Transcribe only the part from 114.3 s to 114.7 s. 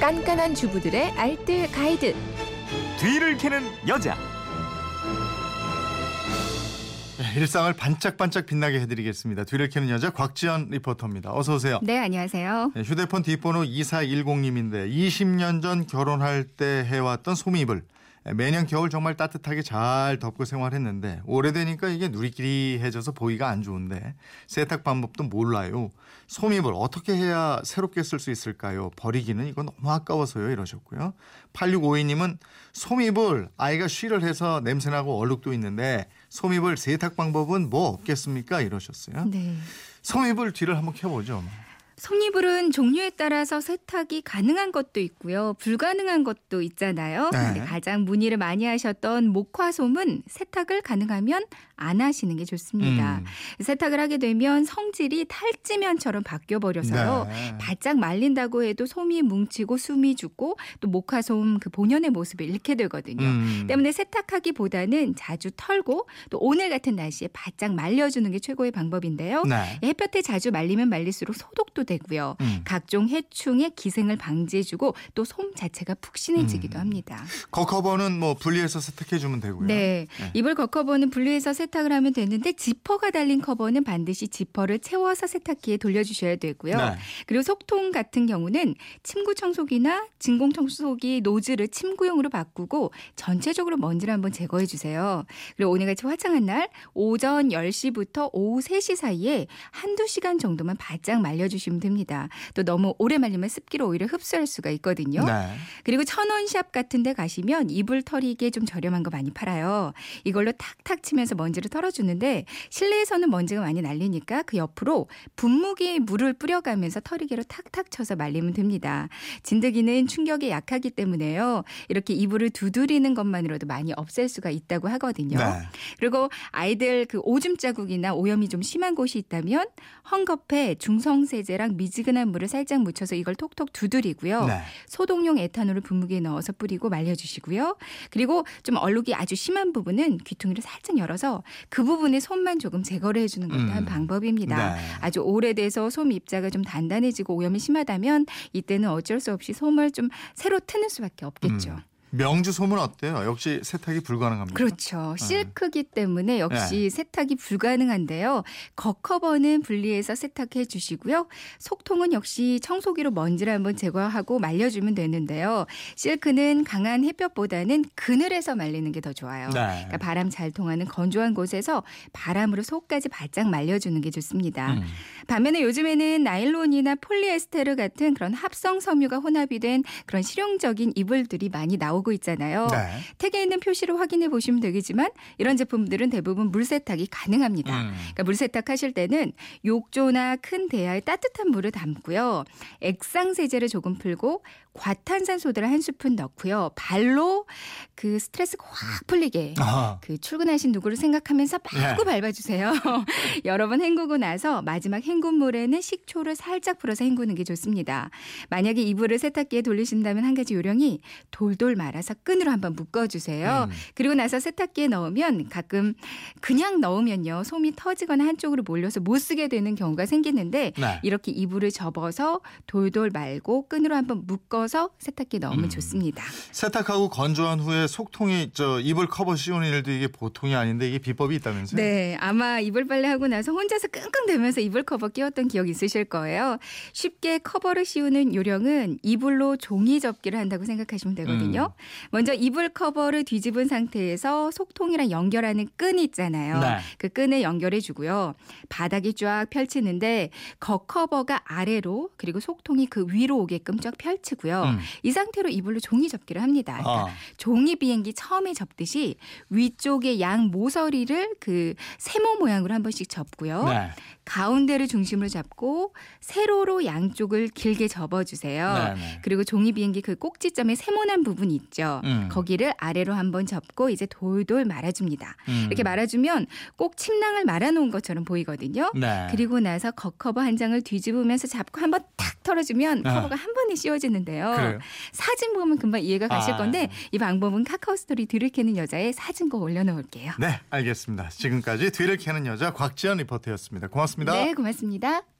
그